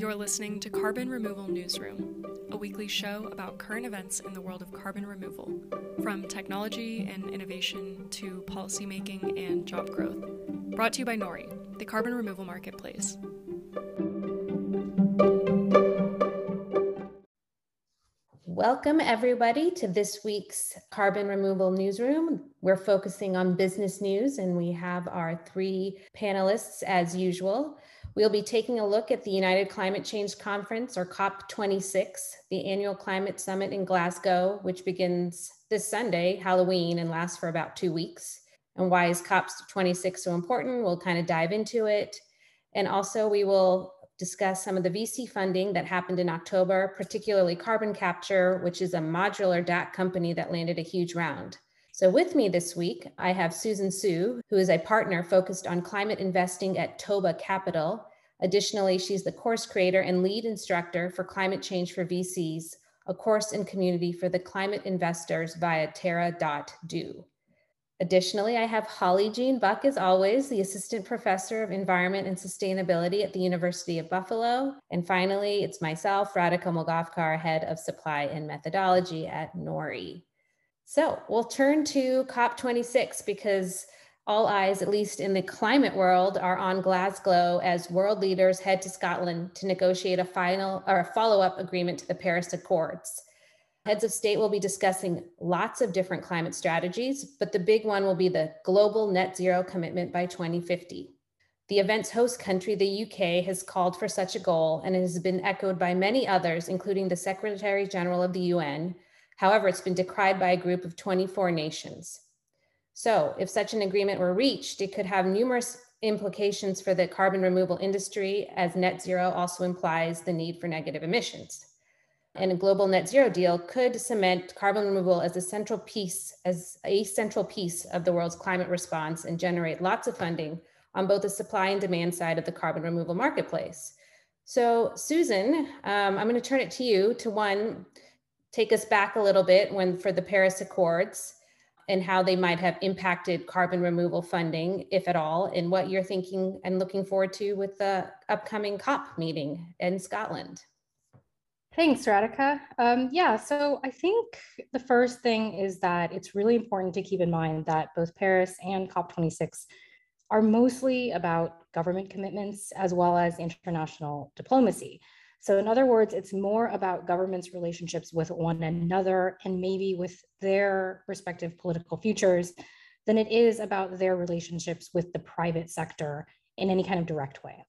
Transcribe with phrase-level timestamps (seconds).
[0.00, 4.62] You're listening to Carbon Removal Newsroom, a weekly show about current events in the world
[4.62, 5.60] of carbon removal,
[6.02, 10.24] from technology and innovation to policymaking and job growth.
[10.74, 11.46] Brought to you by Nori,
[11.78, 13.18] the carbon removal marketplace.
[18.46, 22.50] Welcome, everybody, to this week's Carbon Removal Newsroom.
[22.62, 27.78] We're focusing on business news, and we have our three panelists as usual.
[28.16, 32.10] We'll be taking a look at the United Climate Change Conference, or COP26,
[32.50, 37.76] the annual climate summit in Glasgow, which begins this Sunday, Halloween, and lasts for about
[37.76, 38.40] two weeks.
[38.76, 40.82] And why is COP26 so important?
[40.82, 42.16] We'll kind of dive into it.
[42.74, 47.54] And also, we will discuss some of the VC funding that happened in October, particularly
[47.54, 51.58] carbon capture, which is a modular DAC company that landed a huge round.
[52.00, 55.82] So, with me this week, I have Susan Su, who is a partner focused on
[55.82, 58.06] climate investing at Toba Capital.
[58.40, 63.52] Additionally, she's the course creator and lead instructor for Climate Change for VCs, a course
[63.52, 67.22] and community for the climate investors via terra.do.
[68.00, 73.22] Additionally, I have Holly Jean Buck, as always, the Assistant Professor of Environment and Sustainability
[73.22, 74.74] at the University of Buffalo.
[74.90, 80.24] And finally, it's myself, Radhika Moolgavkar, Head of Supply and Methodology at NORI.
[80.90, 83.86] So we'll turn to COP26 because
[84.26, 88.82] all eyes, at least in the climate world, are on Glasgow as world leaders head
[88.82, 93.22] to Scotland to negotiate a final or a follow up agreement to the Paris Accords.
[93.86, 98.02] Heads of state will be discussing lots of different climate strategies, but the big one
[98.02, 101.14] will be the global net zero commitment by 2050.
[101.68, 105.20] The event's host country, the UK, has called for such a goal and it has
[105.20, 108.96] been echoed by many others, including the Secretary General of the UN.
[109.40, 112.20] However, it's been decried by a group of 24 nations.
[112.92, 117.42] So, if such an agreement were reached, it could have numerous implications for the carbon
[117.42, 121.70] removal industry, as net zero also implies the need for negative emissions
[122.36, 126.78] and a global net zero deal could cement carbon removal as a central piece as
[126.84, 130.60] a central piece of the world's climate response and generate lots of funding
[130.94, 133.94] on both the supply and demand side of the carbon removal marketplace
[134.44, 137.84] so susan um, i'm going to turn it to you to one
[138.52, 141.34] take us back a little bit when for the paris accords
[141.88, 146.02] and how they might have impacted carbon removal funding if at all and what you're
[146.02, 150.62] thinking and looking forward to with the upcoming cop meeting in scotland
[151.76, 152.58] Thanks, Radhika.
[152.78, 154.40] Um, yeah, so I think
[154.72, 158.56] the first thing is that it's really important to keep in mind that both Paris
[158.64, 159.66] and COP26
[160.32, 165.00] are mostly about government commitments as well as international diplomacy.
[165.40, 170.22] So, in other words, it's more about governments' relationships with one another and maybe with
[170.40, 172.52] their respective political futures
[173.06, 176.26] than it is about their relationships with the private sector
[176.58, 177.64] in any kind of direct way.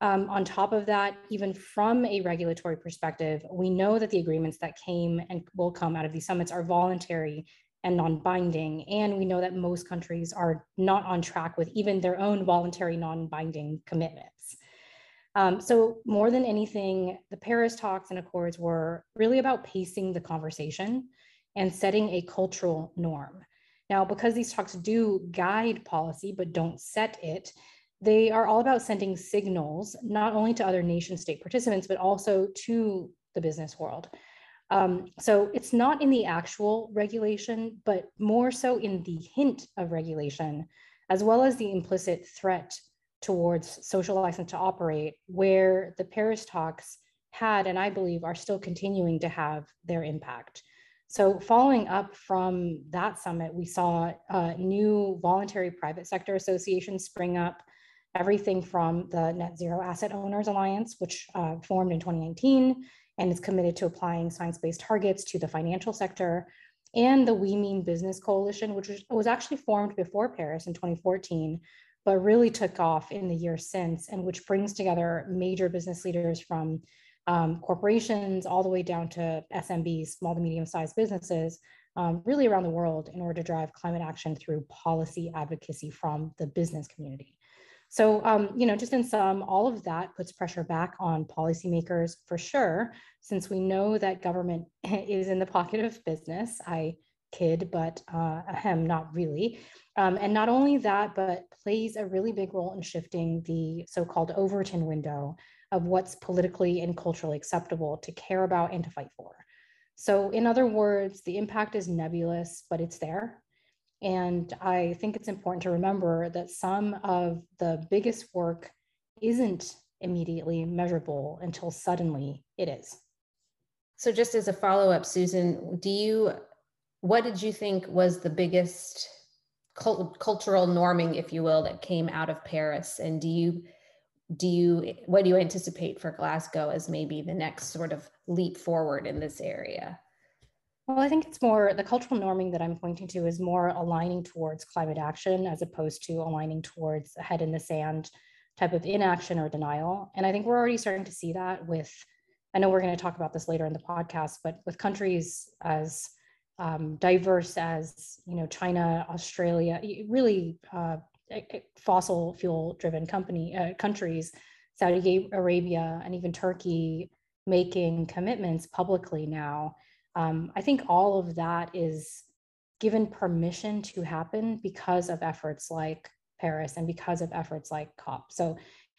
[0.00, 4.58] Um, on top of that, even from a regulatory perspective, we know that the agreements
[4.58, 7.46] that came and will come out of these summits are voluntary
[7.84, 8.88] and non binding.
[8.88, 12.96] And we know that most countries are not on track with even their own voluntary
[12.96, 14.56] non binding commitments.
[15.36, 20.20] Um, so, more than anything, the Paris talks and accords were really about pacing the
[20.20, 21.08] conversation
[21.56, 23.44] and setting a cultural norm.
[23.90, 27.52] Now, because these talks do guide policy but don't set it,
[28.00, 32.48] they are all about sending signals, not only to other nation state participants, but also
[32.66, 34.08] to the business world.
[34.70, 39.92] Um, so it's not in the actual regulation, but more so in the hint of
[39.92, 40.66] regulation,
[41.10, 42.74] as well as the implicit threat
[43.24, 46.98] towards social license to operate, where the Paris talks
[47.30, 50.62] had, and I believe are still continuing to have their impact.
[51.08, 57.36] So, following up from that summit, we saw uh, new voluntary private sector associations spring
[57.36, 57.62] up
[58.14, 62.84] everything from the Net Zero Asset Owners Alliance, which uh, formed in 2019
[63.18, 66.46] and is committed to applying science-based targets to the financial sector,
[66.94, 71.60] and the We Mean Business Coalition, which was actually formed before Paris in 2014,
[72.04, 76.40] but really took off in the years since, and which brings together major business leaders
[76.40, 76.80] from
[77.26, 81.58] um, corporations all the way down to SMBs, small to medium-sized businesses,
[81.96, 86.32] um, really around the world in order to drive climate action through policy advocacy from
[86.38, 87.34] the business community.
[87.88, 92.16] So, um, you know, just in sum, all of that puts pressure back on policymakers
[92.26, 96.60] for sure, since we know that government is in the pocket of business.
[96.66, 96.96] I
[97.34, 99.58] kid, but uh, ahem, not really.
[99.96, 104.04] Um, and not only that, but plays a really big role in shifting the so
[104.04, 105.36] called Overton window
[105.70, 109.32] of what's politically and culturally acceptable to care about and to fight for.
[109.96, 113.42] So, in other words, the impact is nebulous, but it's there.
[114.02, 118.70] And I think it's important to remember that some of the biggest work
[119.22, 122.98] isn't immediately measurable until suddenly it is.
[123.96, 126.32] So, just as a follow up, Susan, do you,
[127.04, 129.10] what did you think was the biggest
[129.76, 132.98] cult- cultural norming, if you will, that came out of Paris?
[132.98, 133.62] And do you,
[134.34, 138.56] do you, what do you anticipate for Glasgow as maybe the next sort of leap
[138.56, 140.00] forward in this area?
[140.86, 144.24] Well, I think it's more the cultural norming that I'm pointing to is more aligning
[144.24, 148.10] towards climate action as opposed to aligning towards a head in the sand
[148.56, 150.10] type of inaction or denial.
[150.16, 151.92] And I think we're already starting to see that with,
[152.54, 155.50] I know we're going to talk about this later in the podcast, but with countries
[155.62, 156.08] as
[156.58, 160.96] um, diverse as, you know, China, Australia, really uh,
[161.78, 164.32] fossil fuel driven company uh, countries,
[164.74, 167.10] Saudi Arabia, and even Turkey
[167.46, 169.74] making commitments publicly now
[170.16, 172.24] um, I think all of that is
[172.80, 176.08] given permission to happen because of efforts like
[176.40, 178.30] Paris and because of efforts like COP.
[178.30, 178.56] So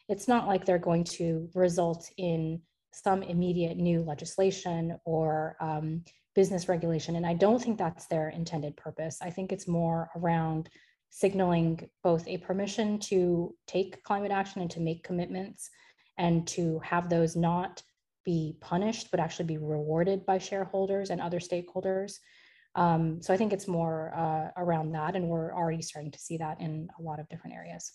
[0.10, 2.62] it's not like they're going to result in
[2.92, 6.04] some immediate new legislation or um,
[6.36, 7.16] business regulation.
[7.16, 9.20] And I don't think that's their intended purpose.
[9.22, 10.70] I think it's more around
[11.10, 15.70] signaling both a permission to take climate action and to make commitments
[16.18, 17.82] and to have those not
[18.26, 22.18] be punished, but actually be rewarded by shareholders and other stakeholders.
[22.74, 26.38] Um, so I think it's more uh, around that, and we're already starting to see
[26.38, 27.94] that in a lot of different areas.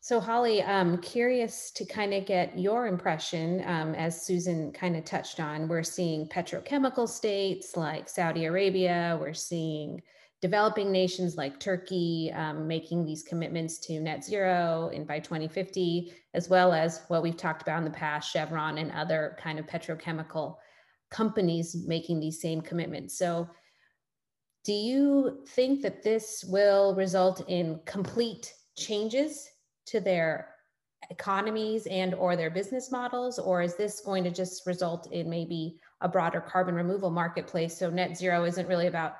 [0.00, 3.62] So, Holly, I'm curious to kind of get your impression.
[3.66, 9.34] Um, as Susan kind of touched on, we're seeing petrochemical states like Saudi Arabia, we're
[9.34, 10.00] seeing
[10.40, 16.48] developing nations like Turkey um, making these commitments to net zero and by 2050, as
[16.48, 20.56] well as what we've talked about in the past, Chevron and other kind of petrochemical
[21.10, 23.18] companies making these same commitments.
[23.18, 23.48] So
[24.64, 29.48] do you think that this will result in complete changes
[29.90, 30.48] to their
[31.10, 35.78] economies and or their business models or is this going to just result in maybe
[36.00, 39.14] a broader carbon removal marketplace so net zero isn't really about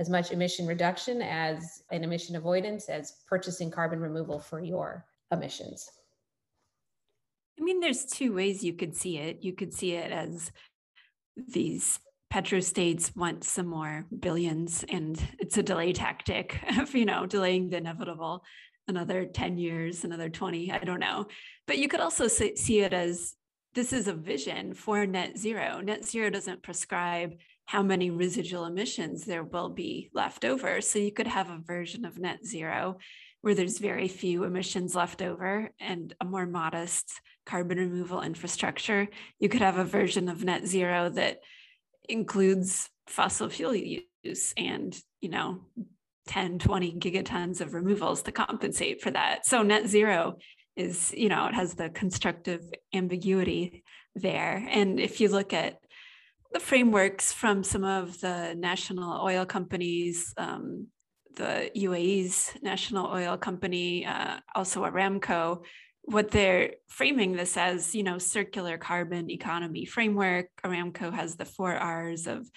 [0.00, 5.90] as much emission reduction as an emission avoidance as purchasing carbon removal for your emissions?
[7.58, 9.38] I mean, there's two ways you could see it.
[9.42, 10.50] You could see it as
[11.36, 12.00] these
[12.32, 17.76] petrostates want some more billions, and it's a delay tactic of, you know, delaying the
[17.76, 18.42] inevitable
[18.88, 21.26] another 10 years, another 20, I don't know.
[21.66, 23.34] But you could also see it as
[23.74, 25.80] this is a vision for net zero.
[25.80, 27.34] Net zero doesn't prescribe
[27.66, 30.80] how many residual emissions there will be left over.
[30.80, 32.98] So you could have a version of net zero
[33.42, 39.08] where there's very few emissions left over and a more modest carbon removal infrastructure.
[39.38, 41.38] You could have a version of net zero that
[42.08, 45.60] includes fossil fuel use and, you know,
[46.26, 49.46] 10, 20 gigatons of removals to compensate for that.
[49.46, 50.36] So net zero
[50.76, 52.62] is, you know, it has the constructive
[52.94, 53.84] ambiguity
[54.14, 54.66] there.
[54.70, 55.78] And if you look at
[56.52, 60.88] the frameworks from some of the national oil companies, um,
[61.36, 65.62] the UAE's national oil company, uh, also Aramco,
[66.02, 70.48] what they're framing this as, you know, circular carbon economy framework.
[70.64, 72.50] Aramco has the four R's of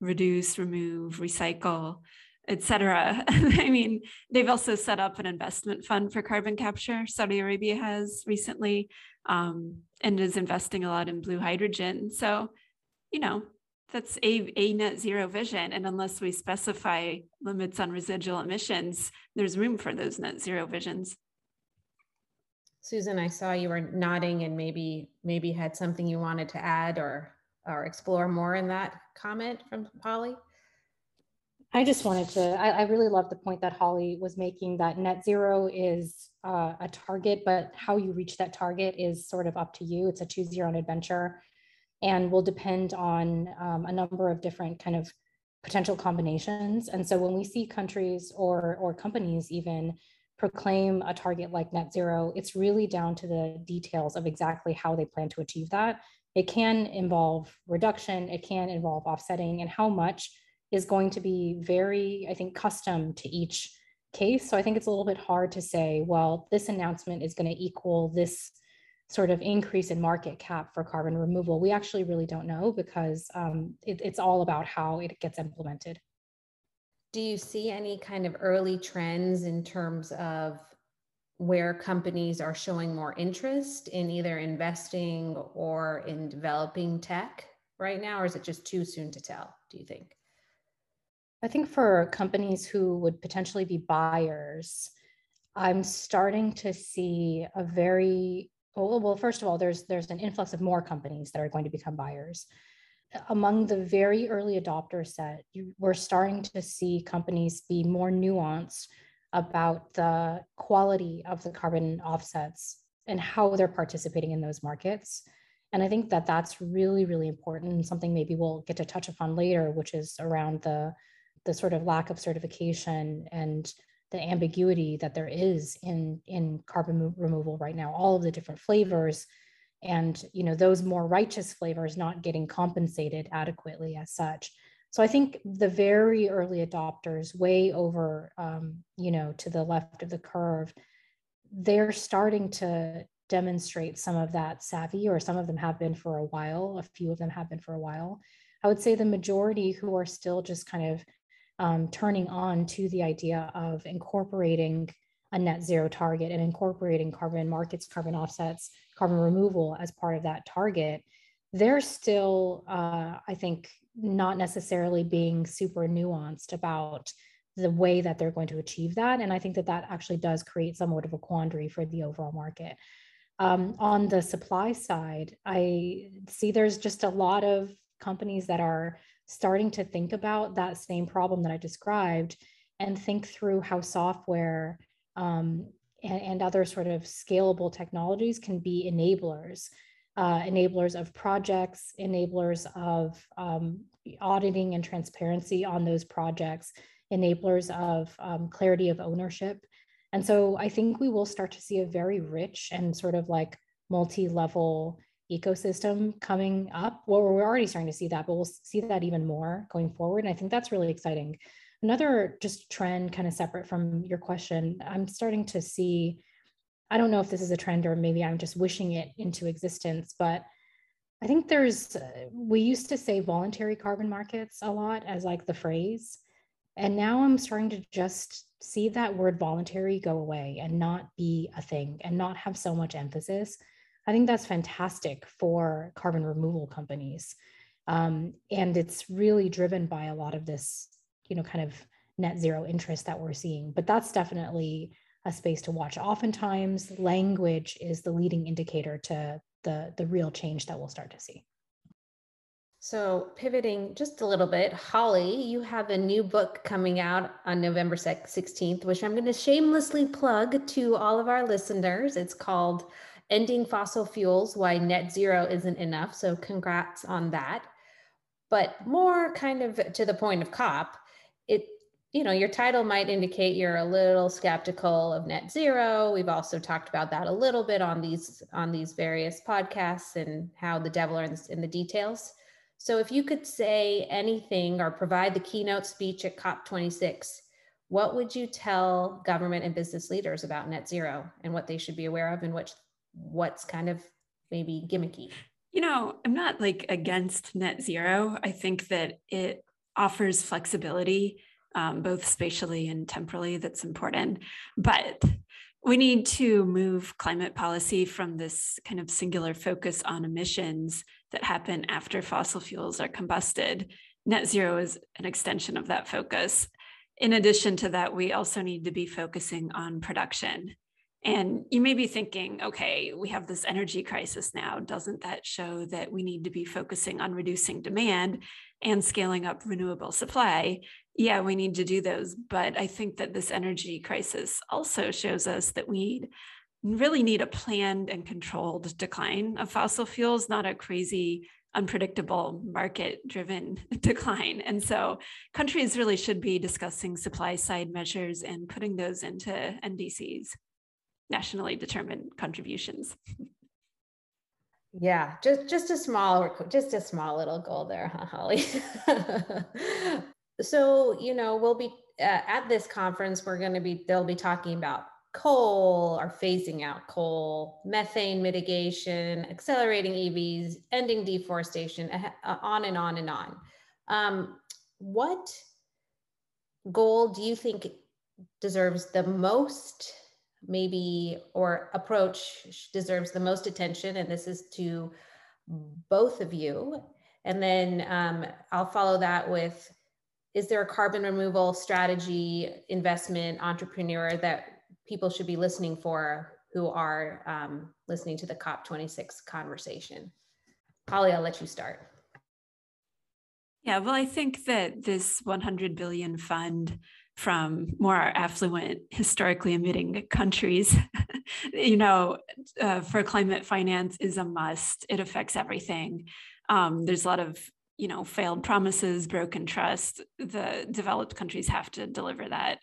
[0.00, 2.00] reduce, remove, recycle,
[2.48, 3.24] etc.
[3.28, 4.00] I mean,
[4.32, 7.06] they've also set up an investment fund for carbon capture.
[7.06, 8.88] Saudi Arabia has recently,
[9.26, 12.10] um, and is investing a lot in blue hydrogen.
[12.10, 12.50] So
[13.12, 13.42] you know,
[13.92, 15.72] that's a, a net zero vision.
[15.72, 21.16] And unless we specify limits on residual emissions, there's room for those net zero visions.
[22.80, 26.98] Susan, I saw you were nodding and maybe maybe had something you wanted to add
[26.98, 27.34] or
[27.66, 30.34] or explore more in that comment from Holly.
[31.74, 34.96] I just wanted to, I, I really love the point that Holly was making that
[34.96, 39.56] net zero is uh, a target, but how you reach that target is sort of
[39.56, 40.08] up to you.
[40.08, 41.42] It's a choose your own adventure
[42.02, 45.12] and will depend on um, a number of different kind of
[45.62, 46.88] potential combinations.
[46.88, 49.98] And so when we see countries or, or companies even
[50.38, 54.96] proclaim a target like net zero, it's really down to the details of exactly how
[54.96, 56.00] they plan to achieve that.
[56.34, 60.30] It can involve reduction, it can involve offsetting, and how much
[60.70, 63.72] is going to be very, I think, custom to each
[64.12, 64.48] case.
[64.48, 67.48] So I think it's a little bit hard to say, well, this announcement is going
[67.48, 68.52] to equal this
[69.08, 73.28] sort of increase in market cap for carbon removal, we actually really don't know because
[73.34, 75.98] um, it, it's all about how it gets implemented.
[77.12, 80.58] Do you see any kind of early trends in terms of
[81.38, 87.46] where companies are showing more interest in either investing or in developing tech
[87.78, 90.17] right now, or is it just too soon to tell, do you think?
[91.42, 94.90] I think for companies who would potentially be buyers,
[95.54, 100.52] I'm starting to see a very well, well, first of all, there's there's an influx
[100.52, 102.46] of more companies that are going to become buyers.
[103.28, 108.86] Among the very early adopter set, you, we're starting to see companies be more nuanced
[109.32, 115.22] about the quality of the carbon offsets and how they're participating in those markets.
[115.72, 119.36] And I think that that's really, really important something maybe we'll get to touch upon
[119.36, 120.94] later, which is around the,
[121.48, 123.72] the sort of lack of certification and
[124.10, 128.60] the ambiguity that there is in, in carbon removal right now, all of the different
[128.60, 129.26] flavors
[129.82, 134.50] and you know those more righteous flavors not getting compensated adequately as such.
[134.90, 140.02] So I think the very early adopters, way over, um, you know, to the left
[140.02, 140.72] of the curve,
[141.52, 146.16] they're starting to demonstrate some of that savvy, or some of them have been for
[146.16, 146.78] a while.
[146.78, 148.20] A few of them have been for a while.
[148.64, 151.04] I would say the majority who are still just kind of
[151.58, 154.88] um, turning on to the idea of incorporating
[155.32, 160.22] a net zero target and incorporating carbon markets, carbon offsets, carbon removal as part of
[160.22, 161.04] that target,
[161.52, 167.12] they're still, uh, I think, not necessarily being super nuanced about
[167.56, 169.20] the way that they're going to achieve that.
[169.20, 172.32] And I think that that actually does create somewhat of a quandary for the overall
[172.32, 172.76] market.
[173.40, 178.98] Um, on the supply side, I see there's just a lot of companies that are
[179.28, 182.36] starting to think about that same problem that I described
[182.80, 184.78] and think through how software
[185.16, 185.68] um,
[186.02, 189.68] and, and, other sort of scalable technologies can be enablers,
[190.16, 193.80] uh, enablers of projects, enablers of um,
[194.20, 196.72] auditing and transparency on those projects,
[197.12, 199.64] enablers of um, clarity of ownership.
[200.12, 203.28] And so I think we will start to see a very rich and sort of
[203.28, 203.58] like
[203.90, 204.98] multi-level
[205.30, 207.02] ecosystem coming up.
[207.06, 210.24] Well, we're already starting to see that, but we'll see that even more going forward.
[210.24, 211.38] And I think that's really exciting.
[211.82, 216.18] Another just trend, kind of separate from your question, I'm starting to see.
[216.90, 219.46] I don't know if this is a trend or maybe I'm just wishing it into
[219.46, 220.44] existence, but
[221.22, 221.96] I think there's,
[222.32, 226.18] we used to say voluntary carbon markets a lot as like the phrase.
[226.76, 231.50] And now I'm starting to just see that word voluntary go away and not be
[231.56, 233.58] a thing and not have so much emphasis
[234.08, 237.36] I think that's fantastic for carbon removal companies.
[237.86, 240.88] Um, and it's really driven by a lot of this,
[241.28, 241.74] you know, kind of
[242.16, 243.70] net zero interest that we're seeing.
[243.70, 244.92] But that's definitely
[245.26, 245.98] a space to watch.
[245.98, 251.20] Oftentimes, language is the leading indicator to the, the real change that we'll start to
[251.20, 251.44] see.
[252.80, 257.60] So, pivoting just a little bit, Holly, you have a new book coming out on
[257.60, 262.16] November 16th, which I'm going to shamelessly plug to all of our listeners.
[262.16, 262.90] It's called
[263.30, 266.14] ending fossil fuels, why net zero isn't enough.
[266.14, 267.64] So congrats on that.
[268.50, 270.96] But more kind of to the point of COP,
[271.48, 271.66] it
[272.12, 276.58] you know your title might indicate you're a little skeptical of net zero we've also
[276.58, 280.88] talked about that a little bit on these on these various podcasts and how the
[280.88, 282.32] devil is in the details
[282.78, 287.42] so if you could say anything or provide the keynote speech at cop 26
[287.88, 291.96] what would you tell government and business leaders about net zero and what they should
[291.96, 292.70] be aware of and which
[293.14, 294.02] what's kind of
[294.50, 295.30] maybe gimmicky?
[295.72, 298.38] You know, I'm not like against net zero.
[298.42, 299.64] I think that it
[299.96, 301.42] offers flexibility,
[301.74, 304.38] um, both spatially and temporally, that's important.
[304.76, 305.22] But
[305.84, 311.44] we need to move climate policy from this kind of singular focus on emissions that
[311.44, 313.90] happen after fossil fuels are combusted.
[314.26, 316.68] Net zero is an extension of that focus.
[317.18, 320.74] In addition to that, we also need to be focusing on production
[321.24, 324.78] and you may be thinking, okay, we have this energy crisis now.
[324.78, 328.42] Doesn't that show that we need to be focusing on reducing demand
[328.82, 330.80] and scaling up renewable supply?
[331.16, 332.36] Yeah, we need to do those.
[332.36, 336.22] But I think that this energy crisis also shows us that we
[336.84, 343.26] really need a planned and controlled decline of fossil fuels, not a crazy, unpredictable market
[343.26, 344.60] driven decline.
[344.60, 345.18] And so
[345.52, 350.50] countries really should be discussing supply side measures and putting those into NDCs
[351.30, 353.16] nationally determined contributions.
[354.92, 358.64] Yeah, just just a small just a small little goal there, huh, Holly?
[360.60, 363.44] so you know we'll be uh, at this conference.
[363.44, 365.04] We're going to be they'll be talking about
[365.34, 373.18] coal or phasing out coal, methane mitigation, accelerating EVs, ending deforestation, uh, on and on
[373.18, 373.56] and on.
[374.08, 374.56] Um,
[374.98, 375.46] what
[376.90, 377.86] goal do you think
[378.60, 380.12] deserves the most
[380.66, 385.12] maybe or approach deserves the most attention and this is to
[386.10, 387.00] both of you
[387.44, 389.90] and then um, i'll follow that with
[390.54, 396.88] is there a carbon removal strategy investment entrepreneur that people should be listening for who
[396.88, 400.30] are um, listening to the COP26 conversation.
[401.08, 402.00] Holly, I'll let you start.
[403.82, 406.98] Yeah, well, I think that this 100 billion fund
[407.38, 410.96] from more affluent, historically emitting countries,
[411.72, 412.36] you know,
[412.80, 415.06] uh, for climate finance is a must.
[415.08, 416.24] It affects everything.
[416.68, 417.56] Um, there's a lot of,
[417.96, 420.20] you know, failed promises, broken trust.
[420.40, 422.80] The developed countries have to deliver that.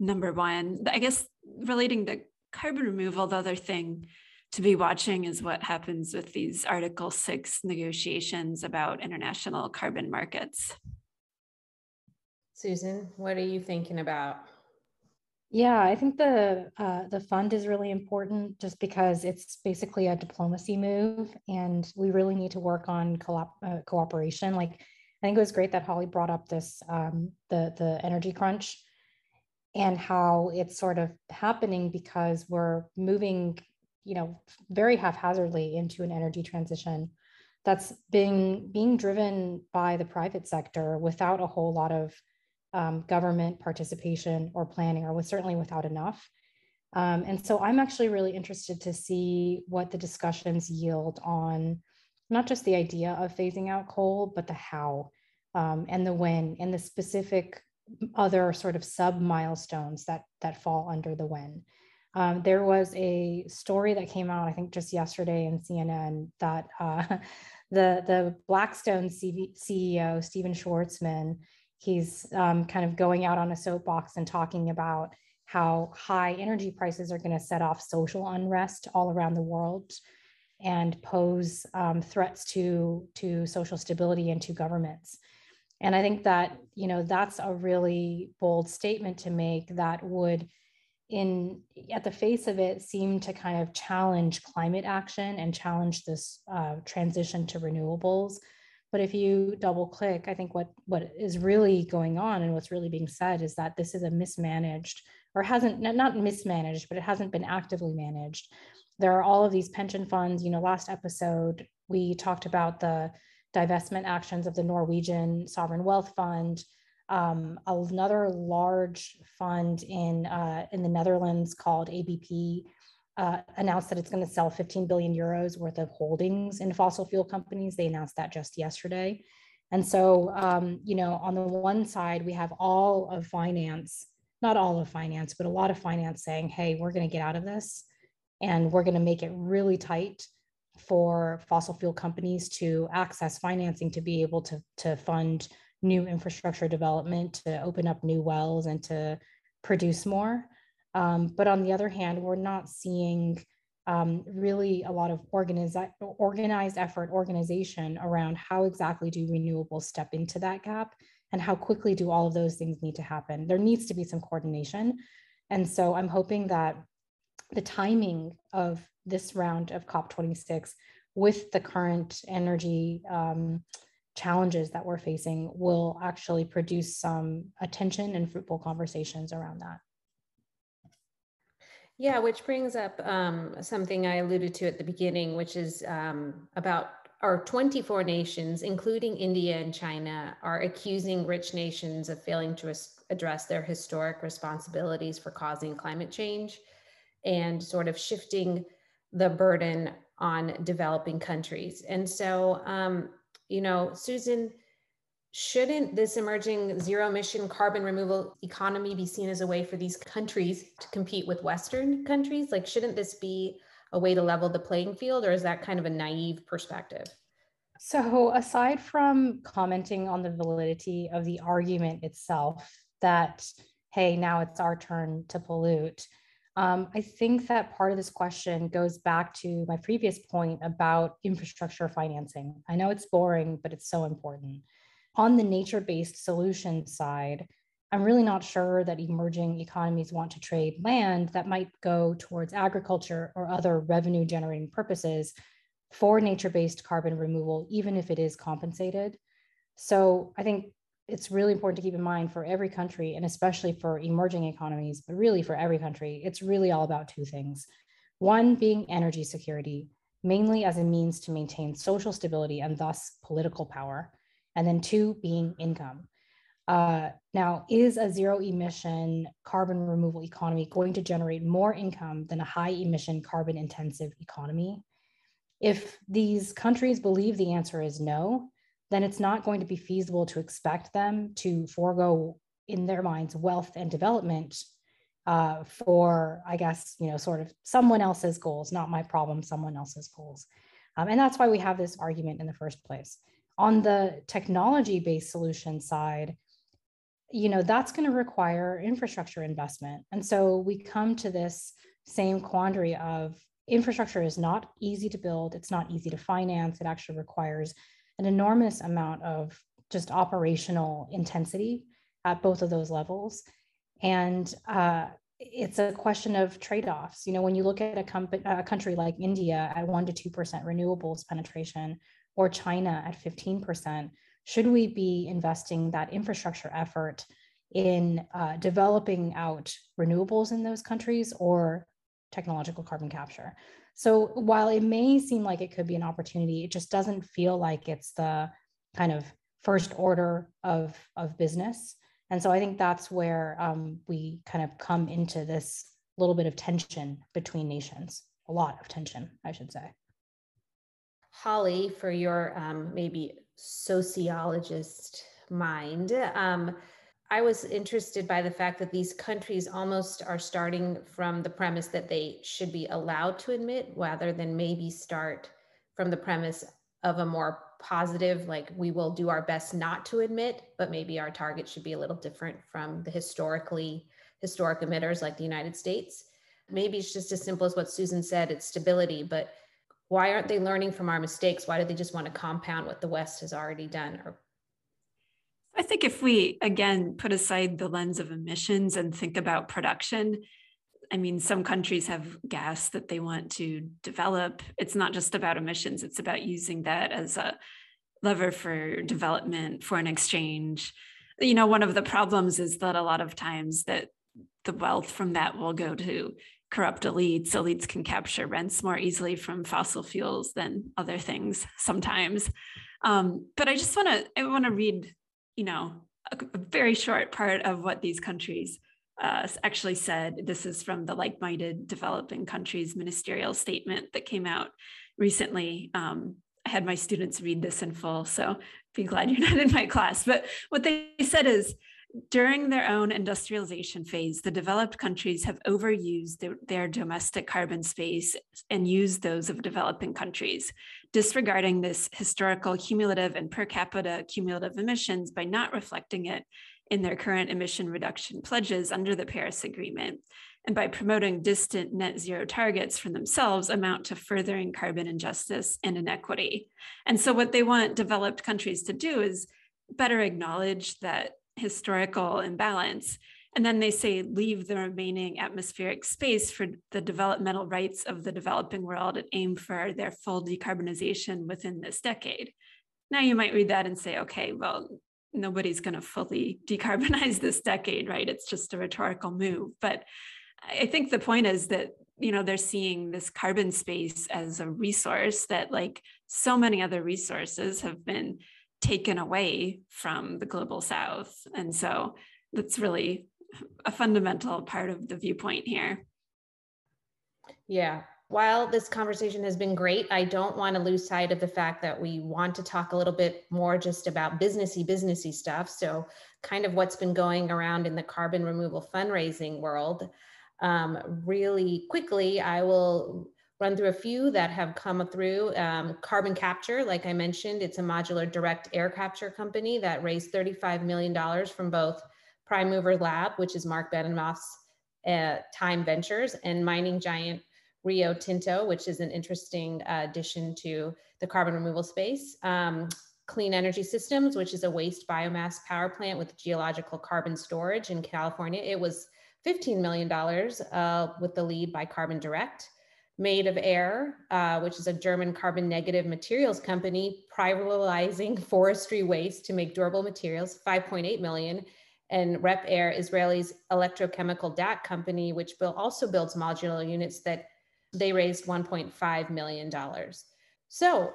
[0.00, 1.24] Number one, I guess
[1.64, 4.08] relating to carbon removal, the other thing
[4.50, 10.76] to be watching is what happens with these Article 6 negotiations about international carbon markets.
[12.62, 14.36] Susan, what are you thinking about?
[15.50, 20.14] Yeah, I think the uh, the fund is really important just because it's basically a
[20.14, 24.54] diplomacy move, and we really need to work on co- uh, cooperation.
[24.54, 28.32] Like, I think it was great that Holly brought up this um, the the energy
[28.32, 28.80] crunch,
[29.74, 33.58] and how it's sort of happening because we're moving
[34.04, 34.40] you know,
[34.70, 37.10] very haphazardly into an energy transition
[37.64, 42.12] that's being being driven by the private sector without a whole lot of
[42.72, 46.28] um, government participation or planning, or with certainly without enough.
[46.94, 51.80] Um, and so I'm actually really interested to see what the discussions yield on
[52.28, 55.10] not just the idea of phasing out coal, but the how
[55.54, 57.62] um, and the when and the specific
[58.14, 61.62] other sort of sub milestones that that fall under the when.
[62.14, 66.66] Um, there was a story that came out, I think, just yesterday in CNN that
[66.78, 67.04] uh,
[67.70, 71.38] the the Blackstone CV, CEO Stephen Schwarzman,
[71.82, 75.10] he's um, kind of going out on a soapbox and talking about
[75.46, 79.92] how high energy prices are going to set off social unrest all around the world
[80.64, 85.18] and pose um, threats to to social stability and to governments.
[85.80, 90.48] And I think that you know that's a really bold statement to make that would
[91.10, 91.60] in
[91.92, 96.40] at the face of it seem to kind of challenge climate action and challenge this
[96.50, 98.36] uh, transition to renewables
[98.92, 102.70] but if you double click i think what what is really going on and what's
[102.70, 105.02] really being said is that this is a mismanaged
[105.34, 108.52] or hasn't not mismanaged but it hasn't been actively managed.
[108.98, 113.10] There are all of these pension funds you know last episode we talked about the
[113.56, 116.62] divestment actions of the norwegian sovereign wealth fund
[117.08, 122.64] um, another large fund in uh, in the Netherlands called ABP
[123.16, 127.06] uh, announced that it's going to sell 15 billion euros worth of holdings in fossil
[127.06, 127.76] fuel companies.
[127.76, 129.22] They announced that just yesterday.
[129.70, 134.06] And so, um, you know, on the one side, we have all of finance,
[134.42, 137.22] not all of finance, but a lot of finance saying, hey, we're going to get
[137.22, 137.84] out of this
[138.42, 140.22] and we're going to make it really tight
[140.78, 145.48] for fossil fuel companies to access financing to be able to, to fund
[145.82, 149.18] new infrastructure development to open up new wells and to
[149.62, 150.44] produce more.
[150.94, 153.42] Um, but on the other hand, we're not seeing
[153.86, 160.10] um, really a lot of organized, organized effort, organization around how exactly do renewables step
[160.12, 160.94] into that gap
[161.32, 163.46] and how quickly do all of those things need to happen.
[163.46, 164.98] There needs to be some coordination.
[165.50, 166.76] And so I'm hoping that
[167.50, 170.70] the timing of this round of COP26
[171.14, 173.64] with the current energy um,
[174.16, 179.78] challenges that we're facing will actually produce some attention and fruitful conversations around that.
[182.02, 186.34] Yeah, which brings up um, something I alluded to at the beginning, which is um,
[186.56, 192.74] about our 24 nations, including India and China, are accusing rich nations of failing to
[193.10, 196.58] address their historic responsibilities for causing climate change
[197.24, 198.64] and sort of shifting
[199.12, 201.84] the burden on developing countries.
[201.88, 203.10] And so um,
[203.48, 204.50] you know, Susan,
[205.32, 209.96] shouldn't this emerging zero emission carbon removal economy be seen as a way for these
[209.96, 212.52] countries to compete with Western countries?
[212.52, 213.58] Like, shouldn't this be
[213.92, 217.06] a way to level the playing field, or is that kind of a naive perspective?
[217.78, 223.44] So, aside from commenting on the validity of the argument itself, that,
[223.92, 226.06] hey, now it's our turn to pollute,
[226.56, 231.16] um, I think that part of this question goes back to my previous point about
[231.24, 232.62] infrastructure financing.
[232.68, 234.62] I know it's boring, but it's so important.
[235.14, 237.46] On the nature based solution side,
[237.92, 242.54] I'm really not sure that emerging economies want to trade land that might go towards
[242.54, 245.34] agriculture or other revenue generating purposes
[245.90, 249.18] for nature based carbon removal, even if it is compensated.
[249.76, 250.72] So I think
[251.08, 255.02] it's really important to keep in mind for every country and especially for emerging economies,
[255.06, 257.66] but really for every country, it's really all about two things.
[258.18, 259.88] One being energy security,
[260.22, 264.10] mainly as a means to maintain social stability and thus political power.
[264.54, 266.08] And then two being income.
[266.68, 272.40] Uh, now, is a zero emission carbon removal economy going to generate more income than
[272.40, 274.82] a high emission carbon intensive economy?
[275.60, 278.50] If these countries believe the answer is no,
[278.90, 282.36] then it's not going to be feasible to expect them to forego,
[282.68, 284.54] in their minds, wealth and development
[285.26, 289.76] uh, for, I guess, you know, sort of someone else's goals, not my problem, someone
[289.76, 290.46] else's goals.
[290.96, 293.18] Um, and that's why we have this argument in the first place.
[293.58, 296.36] On the technology based solution side,
[297.30, 300.04] you know, that's going to require infrastructure investment.
[300.12, 301.74] And so we come to this
[302.06, 303.36] same quandary of
[303.68, 307.74] infrastructure is not easy to build, it's not easy to finance, it actually requires
[308.18, 309.58] an enormous amount of
[309.90, 311.84] just operational intensity
[312.24, 313.42] at both of those levels.
[314.02, 315.06] And uh,
[315.38, 317.26] it's a question of trade-offs.
[317.26, 320.12] You know, when you look at a, comp- a country like India at one to
[320.12, 321.98] two percent renewables penetration,
[322.36, 324.10] or China at fifteen percent,
[324.44, 327.24] should we be investing that infrastructure effort
[327.74, 331.86] in uh, developing out renewables in those countries or
[332.30, 333.54] technological carbon capture?
[333.94, 337.58] So while it may seem like it could be an opportunity, it just doesn't feel
[337.58, 338.50] like it's the
[338.96, 339.24] kind of
[339.64, 341.96] first order of, of business.
[342.30, 345.84] And so I think that's where um, we kind of come into this
[346.16, 349.92] little bit of tension between nations, a lot of tension, I should say.
[351.42, 356.76] Holly, for your um, maybe sociologist mind, um,
[357.32, 361.88] I was interested by the fact that these countries almost are starting from the premise
[361.88, 365.50] that they should be allowed to admit rather than maybe start
[365.96, 366.64] from the premise
[367.02, 371.18] of a more positive, like we will do our best not to admit, but maybe
[371.18, 374.06] our target should be a little different from the historically
[374.40, 376.26] historic emitters like the United States.
[376.70, 379.52] Maybe it's just as simple as what Susan said, it's stability, but
[380.12, 381.66] why aren't they learning from our mistakes?
[381.66, 384.20] Why do they just want to compound what the West has already done?
[384.22, 384.38] Or
[385.74, 390.42] I think if we again put aside the lens of emissions and think about production,
[391.10, 394.60] I mean, some countries have gas that they want to develop.
[394.76, 397.56] It's not just about emissions, it's about using that as a
[398.22, 400.92] lever for development, foreign exchange.
[401.40, 404.08] You know, one of the problems is that a lot of times that
[404.64, 406.34] the wealth from that will go to
[406.72, 407.50] corrupt elites.
[407.50, 412.50] Elites can capture rents more easily from fossil fuels than other things sometimes.
[413.04, 415.14] Um, but I just want to I want to read,
[415.54, 415.92] you know,
[416.32, 418.80] a, a very short part of what these countries
[419.20, 424.46] uh, actually said this is from the like minded developing countries ministerial statement that came
[424.46, 424.68] out
[425.18, 425.90] recently.
[425.92, 428.56] Um, I had my students read this in full, so
[428.94, 430.24] be glad you're not in my class.
[430.24, 431.74] But what they said is
[432.30, 438.36] during their own industrialization phase, the developed countries have overused their, their, domestic carbon space
[438.68, 440.72] and used those of developing countries,
[441.12, 446.44] disregarding this historical cumulative and per capita cumulative emissions by not reflecting it
[446.90, 450.20] in their current emission reduction pledges under the Paris Agreement,
[450.66, 455.96] and by promoting distant net zero targets for themselves amount to furthering carbon injustice and
[455.96, 456.68] inequity.
[457.06, 459.46] And so, what they want developed countries to do is
[459.90, 463.18] better acknowledge that historical imbalance.
[463.54, 468.32] And then they say leave the remaining atmospheric space for the developmental rights of the
[468.32, 472.52] developing world and aim for their full decarbonization within this decade.
[473.10, 474.88] Now you might read that and say, okay, well,
[475.34, 478.28] nobody's going to fully decarbonize this decade, right?
[478.28, 479.72] It's just a rhetorical move.
[479.80, 480.04] But
[480.66, 484.70] I think the point is that, you know, they're seeing this carbon space as a
[484.70, 488.38] resource that, like so many other resources, have been
[488.82, 491.46] taken away from the global south.
[491.54, 492.16] And so
[492.52, 493.28] that's really
[493.84, 496.04] a fundamental part of the viewpoint here.
[497.68, 501.46] Yeah, while this conversation has been great, I don't want to lose sight of the
[501.46, 505.68] fact that we want to talk a little bit more just about businessy, businessy stuff.
[505.68, 506.06] So,
[506.42, 510.08] kind of what's been going around in the carbon removal fundraising world.
[510.62, 513.28] Um, really quickly, I will
[513.62, 515.54] run through a few that have come through.
[515.54, 520.32] Um, carbon capture, like I mentioned, it's a modular direct air capture company that raised
[520.32, 522.02] $35 million from both
[522.44, 524.58] Prime Mover Lab, which is Mark Benioff's
[525.06, 527.40] uh, Time Ventures, and mining giant
[527.84, 532.36] Rio Tinto, which is an interesting uh, addition to the carbon removal space.
[532.42, 532.88] Um,
[533.28, 538.02] Clean Energy Systems, which is a waste biomass power plant with geological carbon storage in
[538.02, 538.60] California.
[538.60, 539.06] It was
[539.46, 542.68] $15 million uh, with the lead by Carbon Direct.
[543.18, 549.44] Made of Air, uh, which is a German carbon negative materials company, privatizing forestry waste
[549.46, 551.64] to make durable materials, 5.8 million.
[552.10, 557.46] And RepAir, Israeli's electrochemical DAC company, which will also builds modular units that
[557.92, 559.70] they raised $1.5 million.
[560.68, 561.12] So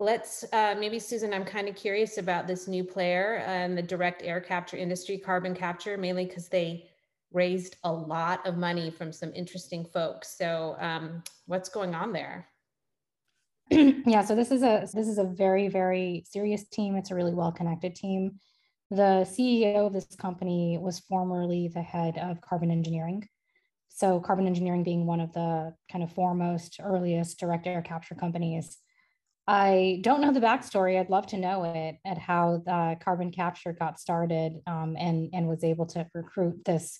[0.00, 4.22] let's uh, maybe Susan, I'm kind of curious about this new player and the direct
[4.22, 6.90] air capture industry, carbon capture, mainly because they
[7.34, 10.36] raised a lot of money from some interesting folks.
[10.38, 12.46] So um, what's going on there?
[13.70, 16.96] yeah, so this is a this is a very very serious team.
[16.96, 18.38] It's a really well connected team.
[18.90, 23.26] The CEO of this company was formerly the head of carbon engineering.
[23.88, 28.78] So carbon engineering being one of the kind of foremost earliest direct air capture companies
[29.46, 30.98] I don't know the backstory.
[30.98, 35.48] I'd love to know it at how the carbon capture got started um, and and
[35.48, 36.98] was able to recruit this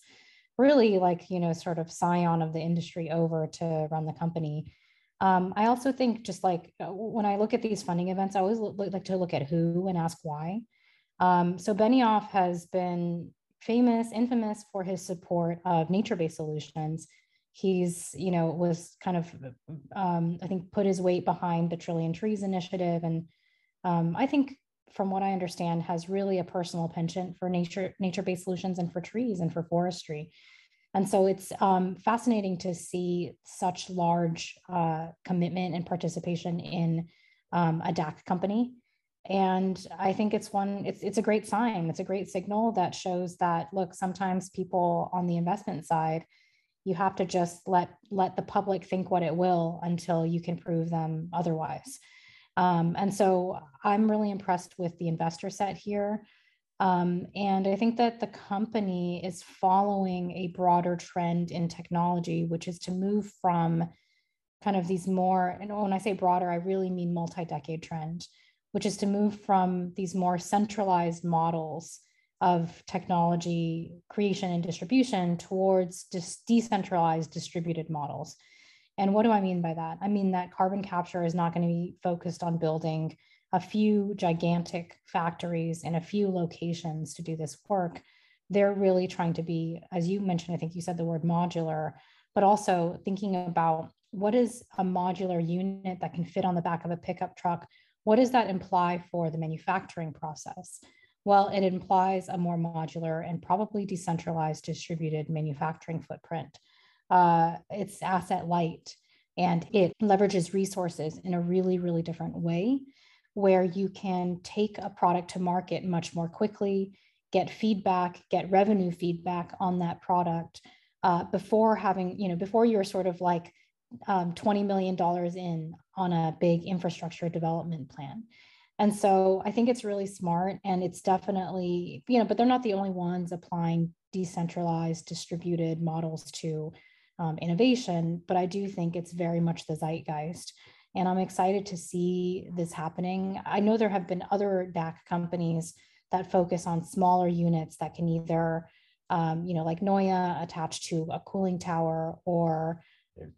[0.59, 4.73] really like you know sort of scion of the industry over to run the company.
[5.21, 8.41] Um, I also think just like uh, when I look at these funding events, I
[8.41, 10.61] always look, like to look at who and ask why.
[11.21, 17.07] Um, so Benioff has been famous, infamous for his support of nature-based solutions
[17.55, 19.33] he's you know was kind of
[19.95, 23.27] um, i think put his weight behind the trillion trees initiative and
[23.85, 24.59] um, i think
[24.93, 29.01] from what i understand has really a personal penchant for nature nature-based solutions and for
[29.01, 30.31] trees and for forestry.
[30.97, 37.09] And so it's um, fascinating to see such large uh, commitment and participation in
[37.51, 38.75] um, a dac company.
[39.29, 41.89] And i think it's one it's, it's a great sign.
[41.91, 46.25] It's a great signal that shows that look sometimes people on the investment side
[46.85, 50.57] you have to just let let the public think what it will until you can
[50.57, 51.99] prove them otherwise
[52.57, 56.23] um, and so i'm really impressed with the investor set here
[56.81, 62.69] um, and i think that the company is following a broader trend in technology which
[62.69, 63.89] is to move from
[64.63, 68.27] kind of these more and when i say broader i really mean multi-decade trend
[68.73, 72.01] which is to move from these more centralized models
[72.41, 78.37] of technology creation and distribution towards just decentralized distributed models.
[78.99, 79.99] And what do I mean by that?
[80.01, 83.17] I mean that carbon capture is not going to be focused on building
[83.53, 88.03] a few gigantic factories in a few locations to do this work.
[88.51, 91.93] They're really trying to be, as you mentioned, I think you said the word modular,
[92.35, 96.85] but also thinking about what is a modular unit that can fit on the back
[96.85, 97.67] of a pickup truck?
[98.05, 100.81] What does that imply for the manufacturing process?
[101.25, 106.59] Well, it implies a more modular and probably decentralized distributed manufacturing footprint.
[107.11, 108.97] Uh, it's asset light
[109.37, 112.81] and it leverages resources in a really, really different way
[113.35, 116.97] where you can take a product to market much more quickly,
[117.33, 120.61] get feedback, get revenue feedback on that product
[121.03, 123.53] uh, before having, you know, before you're sort of like
[124.07, 124.97] um, $20 million
[125.37, 128.25] in on a big infrastructure development plan.
[128.79, 132.63] And so I think it's really smart and it's definitely, you know, but they're not
[132.63, 136.73] the only ones applying decentralized distributed models to
[137.19, 138.23] um, innovation.
[138.27, 140.53] But I do think it's very much the zeitgeist.
[140.97, 143.41] And I'm excited to see this happening.
[143.45, 145.75] I know there have been other DAC companies
[146.13, 148.69] that focus on smaller units that can either,
[149.11, 152.81] um, you know, like Noya attached to a cooling tower or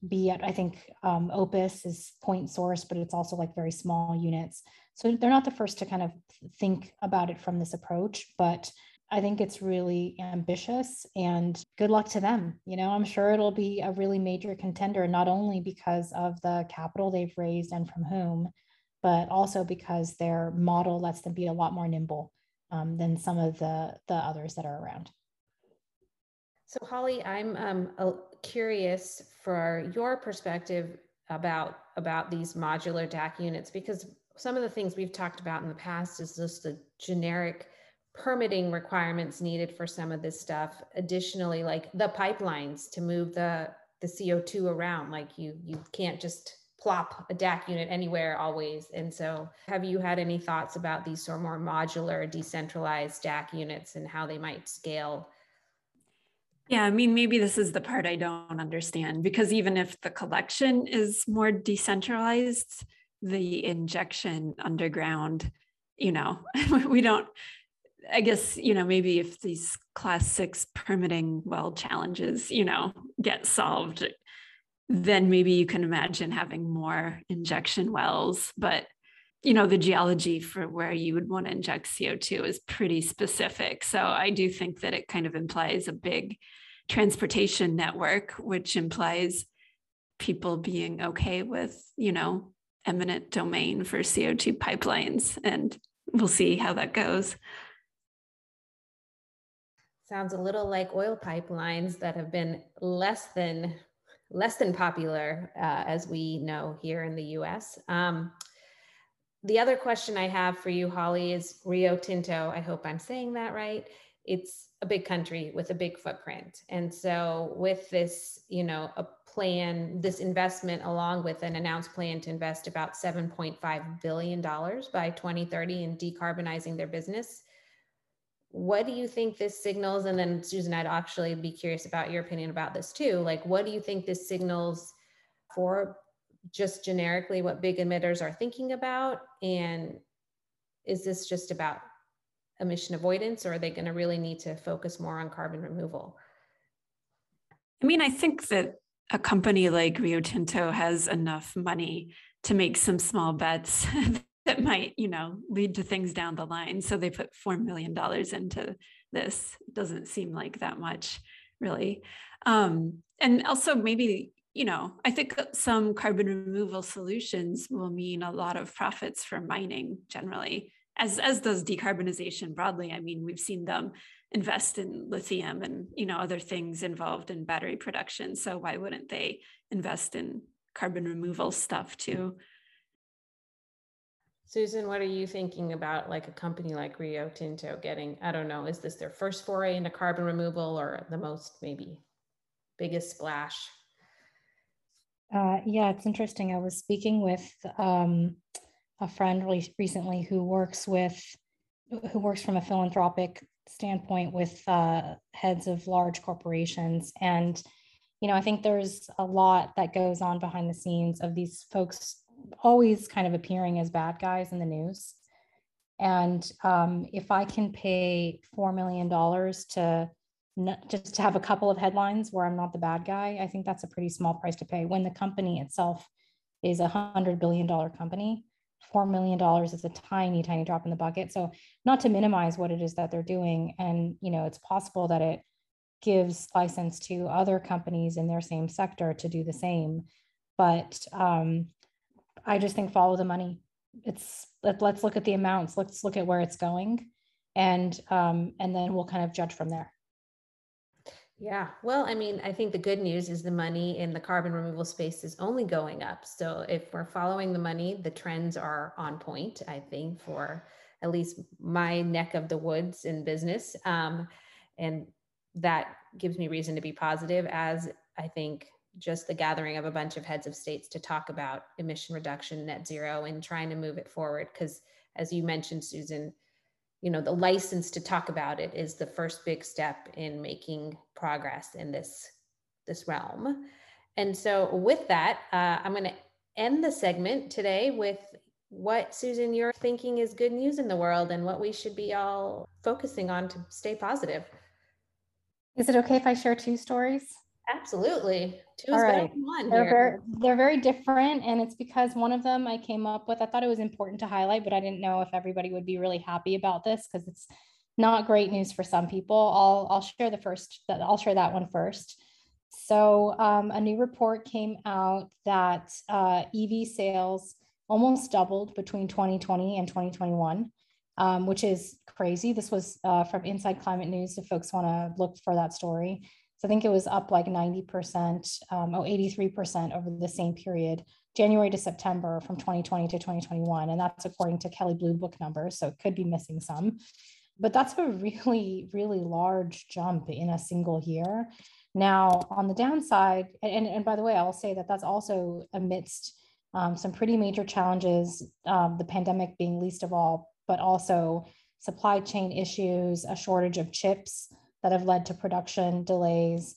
[0.06, 4.16] be at, I think um, Opus is point source, but it's also like very small
[4.16, 4.62] units.
[4.94, 6.12] So they're not the first to kind of
[6.58, 8.70] think about it from this approach, but
[9.10, 12.58] I think it's really ambitious and good luck to them.
[12.66, 16.66] You know, I'm sure it'll be a really major contender, not only because of the
[16.68, 18.50] capital they've raised and from whom,
[19.02, 22.32] but also because their model lets them be a lot more nimble
[22.72, 25.10] um, than some of the, the others that are around.
[26.66, 30.98] So, Holly, I'm um, curious for your perspective
[31.30, 35.68] about about these modular DAC units because some of the things we've talked about in
[35.68, 37.68] the past is just the generic
[38.16, 40.82] permitting requirements needed for some of this stuff.
[40.94, 46.56] Additionally like the pipelines to move the the co2 around like you you can't just
[46.78, 48.88] plop a dac unit anywhere always.
[48.94, 53.52] And so have you had any thoughts about these sort of more modular decentralized dac
[53.52, 55.28] units and how they might scale?
[56.68, 60.10] Yeah, I mean, maybe this is the part I don't understand because even if the
[60.10, 62.84] collection is more decentralized,
[63.22, 65.50] the injection underground,
[65.96, 66.40] you know,
[66.88, 67.26] we don't,
[68.12, 73.46] I guess, you know, maybe if these class six permitting well challenges, you know, get
[73.46, 74.06] solved,
[74.88, 78.52] then maybe you can imagine having more injection wells.
[78.56, 78.86] But,
[79.42, 83.82] you know, the geology for where you would want to inject CO2 is pretty specific.
[83.84, 86.36] So I do think that it kind of implies a big
[86.88, 89.44] transportation network, which implies
[90.18, 92.52] people being okay with, you know,
[92.84, 95.36] eminent domain for CO2 pipelines.
[95.42, 95.76] And
[96.12, 97.36] we'll see how that goes.
[100.08, 103.74] Sounds a little like oil pipelines that have been less than
[104.30, 107.78] less than popular, uh, as we know here in the U.S.
[107.88, 108.32] Um,
[109.44, 112.52] the other question I have for you, Holly, is Rio Tinto.
[112.54, 113.86] I hope I'm saying that right.
[114.24, 116.62] It's a big country with a big footprint.
[116.68, 122.20] And so with this, you know, a plan, this investment along with an announced plan
[122.22, 127.42] to invest about $7.5 billion by 2030 in decarbonizing their business.
[128.56, 130.06] What do you think this signals?
[130.06, 133.18] And then Susan, I'd actually be curious about your opinion about this too.
[133.18, 134.94] Like, what do you think this signals
[135.54, 135.98] for
[136.50, 139.20] just generically what big emitters are thinking about?
[139.42, 139.98] And
[140.86, 141.80] is this just about
[142.58, 146.16] emission avoidance or are they going to really need to focus more on carbon removal?
[147.82, 148.76] I mean, I think that
[149.12, 152.14] a company like Rio Tinto has enough money
[152.44, 153.86] to make some small bets
[154.56, 156.80] that might, you know, lead to things down the line.
[156.80, 157.96] So they put $4 million
[158.32, 158.76] into
[159.12, 159.56] this.
[159.72, 161.20] Doesn't seem like that much,
[161.60, 162.02] really.
[162.44, 168.32] Um, and also, maybe, you know, I think some carbon removal solutions will mean a
[168.32, 172.90] lot of profits for mining generally as as does decarbonization broadly.
[172.90, 173.92] I mean, we've seen them
[174.32, 178.34] invest in lithium and you know other things involved in battery production.
[178.34, 179.40] So why wouldn't they
[179.70, 180.42] invest in
[180.74, 182.36] carbon removal stuff too?
[184.48, 188.46] Susan, what are you thinking about like a company like Rio Tinto getting, I don't
[188.46, 192.00] know, is this their first foray into carbon removal or the most maybe
[192.78, 193.56] biggest splash?
[195.34, 196.54] Uh, yeah, it's interesting.
[196.54, 198.36] I was speaking with um,
[199.00, 199.44] a friend
[199.78, 201.20] recently who works with
[202.12, 207.62] who works from a philanthropic standpoint with uh, heads of large corporations and
[208.20, 211.64] you know i think there's a lot that goes on behind the scenes of these
[211.70, 212.22] folks
[212.62, 215.14] always kind of appearing as bad guys in the news
[215.98, 220.10] and um, if i can pay $4 million to
[220.88, 223.66] just to have a couple of headlines where i'm not the bad guy i think
[223.66, 226.06] that's a pretty small price to pay when the company itself
[226.62, 228.44] is a hundred billion dollar company
[228.94, 231.32] $4 million is a tiny, tiny drop in the bucket.
[231.32, 231.52] So
[231.84, 233.74] not to minimize what it is that they're doing.
[233.78, 235.40] And, you know, it's possible that it
[236.02, 240.04] gives license to other companies in their same sector to do the same.
[240.58, 241.66] But um,
[242.46, 243.60] I just think follow the money.
[244.04, 245.76] It's let, us look at the amounts.
[245.76, 247.08] Let's look at where it's going,
[247.54, 249.92] and um, and then we'll kind of judge from there.
[251.38, 254.52] Yeah, well, I mean, I think the good news is the money in the carbon
[254.52, 256.24] removal space is only going up.
[256.24, 260.66] So if we're following the money, the trends are on point, I think, for
[261.02, 263.76] at least my neck of the woods in business.
[263.84, 264.28] Um,
[264.78, 265.06] and
[265.56, 269.90] that gives me reason to be positive, as I think just the gathering of a
[269.90, 273.76] bunch of heads of states to talk about emission reduction, net zero, and trying to
[273.76, 274.48] move it forward.
[274.52, 274.80] Because
[275.16, 276.32] as you mentioned, Susan,
[277.02, 280.96] you know the license to talk about it is the first big step in making
[281.14, 282.28] progress in this
[282.86, 283.66] this realm.
[284.16, 286.14] And so with that uh, i'm going to
[286.56, 288.18] end the segment today with
[288.70, 292.14] what susan you're thinking is good news in the world and what we should be
[292.14, 294.44] all focusing on to stay positive.
[295.76, 297.34] Is it okay if i share two stories
[297.68, 298.60] Absolutely.
[298.78, 299.30] Two All right.
[299.70, 301.44] they're very, they're very different.
[301.44, 304.20] And it's because one of them I came up with, I thought it was important
[304.20, 307.26] to highlight, but I didn't know if everybody would be really happy about this because
[307.26, 307.46] it's
[307.98, 309.36] not great news for some people.
[309.36, 312.22] I'll, I'll share the first, I'll share that one first.
[312.70, 317.56] So um, a new report came out that uh, EV sales
[317.88, 320.70] almost doubled between 2020 and 2021.
[321.18, 322.52] Um, which is crazy.
[322.52, 324.36] This was uh, from Inside Climate News.
[324.36, 326.20] If folks want to look for that story,
[326.58, 331.02] so I think it was up like 90%, um, oh, 83% over the same period,
[331.36, 333.90] January to September from 2020 to 2021.
[333.90, 335.78] And that's according to Kelley Blue Book numbers.
[335.78, 336.98] So it could be missing some.
[337.60, 341.46] But that's a really, really large jump in a single year.
[341.94, 346.34] Now, on the downside, and, and by the way, I'll say that that's also amidst
[346.72, 351.46] um, some pretty major challenges, um, the pandemic being least of all, but also
[351.80, 354.52] supply chain issues, a shortage of chips
[354.86, 356.76] that have led to production delays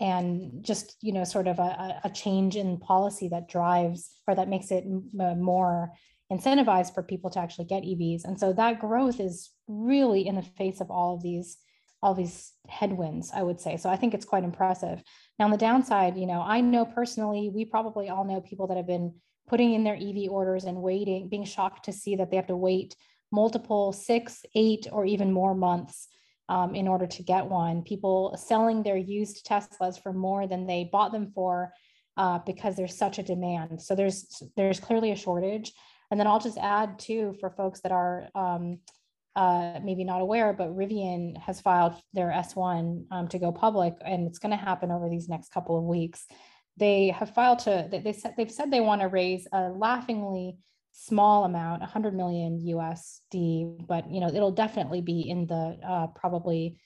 [0.00, 4.48] and just you know sort of a, a change in policy that drives or that
[4.48, 5.92] makes it more
[6.32, 10.42] incentivized for people to actually get evs and so that growth is really in the
[10.42, 11.58] face of all of these
[12.02, 13.76] all these headwinds i would say.
[13.76, 15.00] So i think it's quite impressive.
[15.38, 18.76] Now on the downside you know i know personally we probably all know people that
[18.76, 19.14] have been
[19.46, 22.56] putting in their ev orders and waiting being shocked to see that they have to
[22.56, 22.96] wait
[23.30, 26.08] multiple six eight or even more months
[26.48, 27.82] um, in order to get one.
[27.82, 31.72] People selling their used Teslas for more than they bought them for
[32.16, 33.80] uh, because there's such a demand.
[33.80, 35.72] So there's there's clearly a shortage.
[36.10, 38.78] And then I'll just add too for folks that are um,
[39.36, 44.28] uh, maybe not aware, but Rivian has filed their S1 um, to go public, and
[44.28, 46.26] it's going to happen over these next couple of weeks.
[46.76, 50.58] They have filed to they, they said they've said they want to raise a laughingly
[50.96, 56.78] small amount, 100 million USD, but you know it'll definitely be in the uh, probably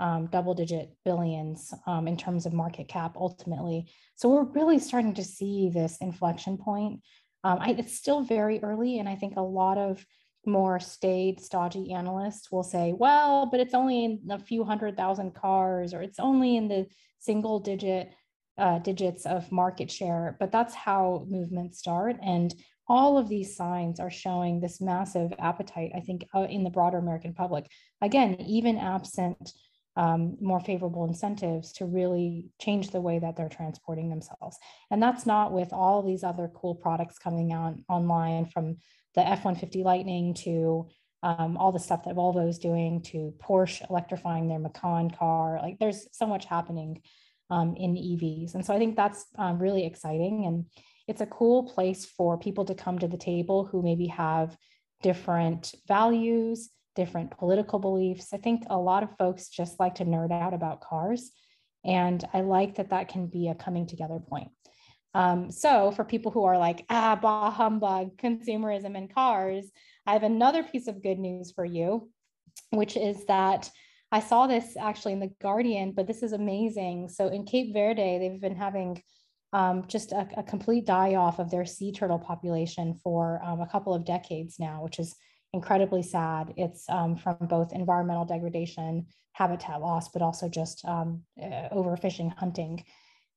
[0.00, 3.88] um, double digit billions um, in terms of market cap ultimately.
[4.16, 7.02] So we're really starting to see this inflection point.
[7.44, 10.04] Um, I, it's still very early, and I think a lot of
[10.44, 15.34] more staid, stodgy analysts will say, well, but it's only in a few hundred thousand
[15.36, 16.86] cars, or it's only in the
[17.20, 18.12] single digit
[18.58, 20.36] uh, digits of market share.
[20.40, 22.16] But that's how movements start.
[22.22, 22.52] And
[22.88, 26.98] all of these signs are showing this massive appetite, I think, uh, in the broader
[26.98, 27.66] American public.
[28.00, 29.52] Again, even absent
[29.96, 34.56] um, more favorable incentives to really change the way that they're transporting themselves.
[34.90, 38.78] And that's not with all these other cool products coming out online from
[39.14, 40.88] the F-150 Lightning to
[41.22, 45.58] um, all the stuff that Volvo is doing to Porsche electrifying their Macan car.
[45.62, 47.02] Like there's so much happening
[47.50, 48.54] um, in EVs.
[48.54, 50.46] And so I think that's um, really exciting.
[50.46, 50.64] And
[51.08, 54.56] it's a cool place for people to come to the table who maybe have
[55.02, 58.32] different values, different political beliefs.
[58.32, 61.30] I think a lot of folks just like to nerd out about cars.
[61.84, 64.48] And I like that that can be a coming together point.
[65.14, 69.70] Um, so for people who are like, ah, bah humbug, consumerism and cars,
[70.06, 72.08] I have another piece of good news for you,
[72.70, 73.70] which is that
[74.10, 77.08] I saw this actually in The Guardian, but this is amazing.
[77.08, 79.02] So in Cape Verde, they've been having
[79.52, 83.66] um, just a, a, complete die off of their sea turtle population for um, a
[83.66, 85.14] couple of decades now, which is
[85.52, 86.54] incredibly sad.
[86.56, 92.82] It's um, from both environmental degradation, habitat loss, but also just um, uh, overfishing, hunting.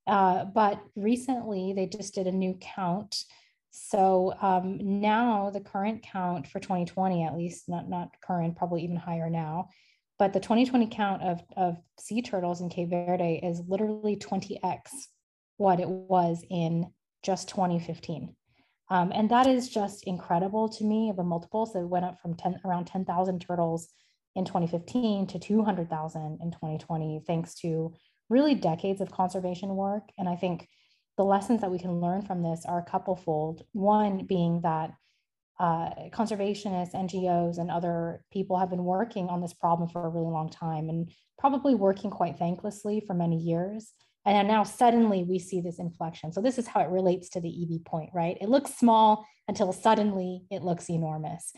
[0.07, 3.23] Uh, but recently, they just did a new count.
[3.71, 8.95] So um, now the current count for 2020, at least not not current, probably even
[8.95, 9.69] higher now.
[10.17, 14.91] But the 2020 count of, of sea turtles in Cape Verde is literally 20x
[15.57, 16.87] what it was in
[17.23, 18.35] just 2015.
[18.89, 21.65] Um, and that is just incredible to me of a multiple.
[21.65, 23.87] So it went up from 10, around 10,000 turtles
[24.35, 27.93] in 2015 to 200,000 in 2020, thanks to
[28.29, 30.03] really decades of conservation work.
[30.17, 30.67] And I think
[31.17, 33.63] the lessons that we can learn from this are a couplefold.
[33.71, 34.91] One being that
[35.57, 40.31] uh, conservationists, NGOs, and other people have been working on this problem for a really
[40.31, 43.93] long time and probably working quite thanklessly for many years.
[44.25, 46.31] And now suddenly we see this inflection.
[46.31, 48.37] So this is how it relates to the EV point, right?
[48.41, 51.53] It looks small until suddenly it looks enormous.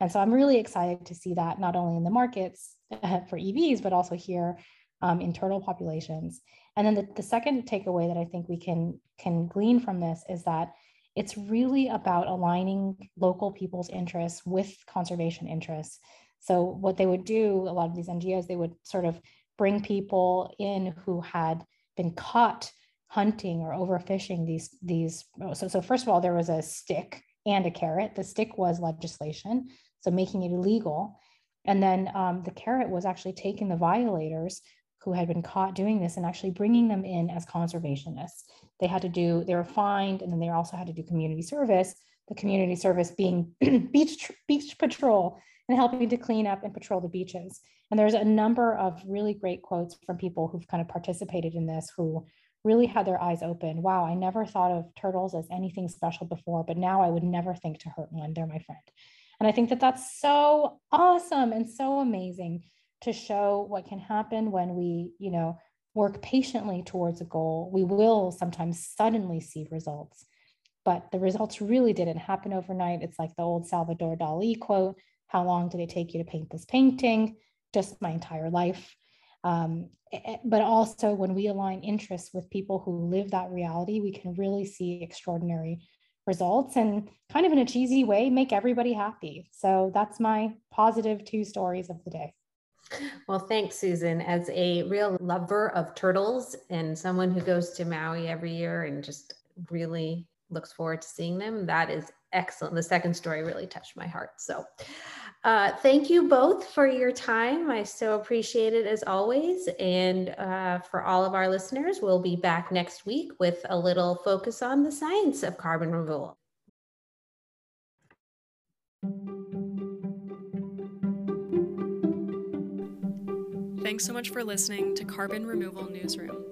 [0.00, 2.76] And so I'm really excited to see that not only in the markets
[3.28, 4.58] for EVs, but also here
[5.00, 6.40] um, in turtle populations.
[6.76, 10.24] And then the, the second takeaway that I think we can, can glean from this
[10.28, 10.72] is that
[11.14, 15.98] it's really about aligning local people's interests with conservation interests.
[16.40, 19.20] So what they would do, a lot of these NGOs, they would sort of
[19.58, 21.64] bring people in who had
[21.96, 22.70] been caught
[23.08, 27.66] hunting or overfishing these these so so first of all there was a stick and
[27.66, 28.14] a carrot.
[28.14, 29.68] The stick was legislation
[30.02, 31.18] so making it illegal.
[31.64, 34.60] And then um, the carrot was actually taking the violators
[35.02, 38.44] who had been caught doing this and actually bringing them in as conservationists.
[38.80, 41.42] They had to do they were fined and then they also had to do community
[41.42, 41.94] service.
[42.28, 43.54] The community service being
[43.92, 45.38] beach beach patrol
[45.68, 47.60] and helping to clean up and patrol the beaches
[47.92, 51.66] and there's a number of really great quotes from people who've kind of participated in
[51.66, 52.24] this who
[52.64, 53.82] really had their eyes open.
[53.82, 57.54] Wow, I never thought of turtles as anything special before, but now I would never
[57.54, 58.32] think to hurt one.
[58.32, 58.80] They're my friend.
[59.38, 62.62] And I think that that's so awesome and so amazing
[63.02, 65.58] to show what can happen when we, you know,
[65.92, 67.70] work patiently towards a goal.
[67.74, 70.24] We will sometimes suddenly see results,
[70.86, 73.02] but the results really didn't happen overnight.
[73.02, 74.96] It's like the old Salvador Dali quote
[75.32, 77.36] How long did it take you to paint this painting?
[77.72, 78.94] just my entire life.
[79.44, 79.88] Um,
[80.44, 84.66] but also, when we align interests with people who live that reality, we can really
[84.66, 85.80] see extraordinary
[86.26, 89.48] results and kind of in a cheesy way make everybody happy.
[89.50, 92.34] So that's my positive two stories of the day.
[93.26, 94.20] Well, thanks, Susan.
[94.20, 99.02] As a real lover of turtles and someone who goes to Maui every year and
[99.02, 99.34] just
[99.70, 102.74] really looks forward to seeing them, that is excellent.
[102.74, 104.32] The second story really touched my heart.
[104.36, 104.64] So,
[105.44, 107.70] uh, thank you both for your time.
[107.70, 109.68] I so appreciate it as always.
[109.80, 114.14] And uh, for all of our listeners, we'll be back next week with a little
[114.24, 116.38] focus on the science of carbon removal.
[123.82, 126.51] Thanks so much for listening to Carbon Removal Newsroom.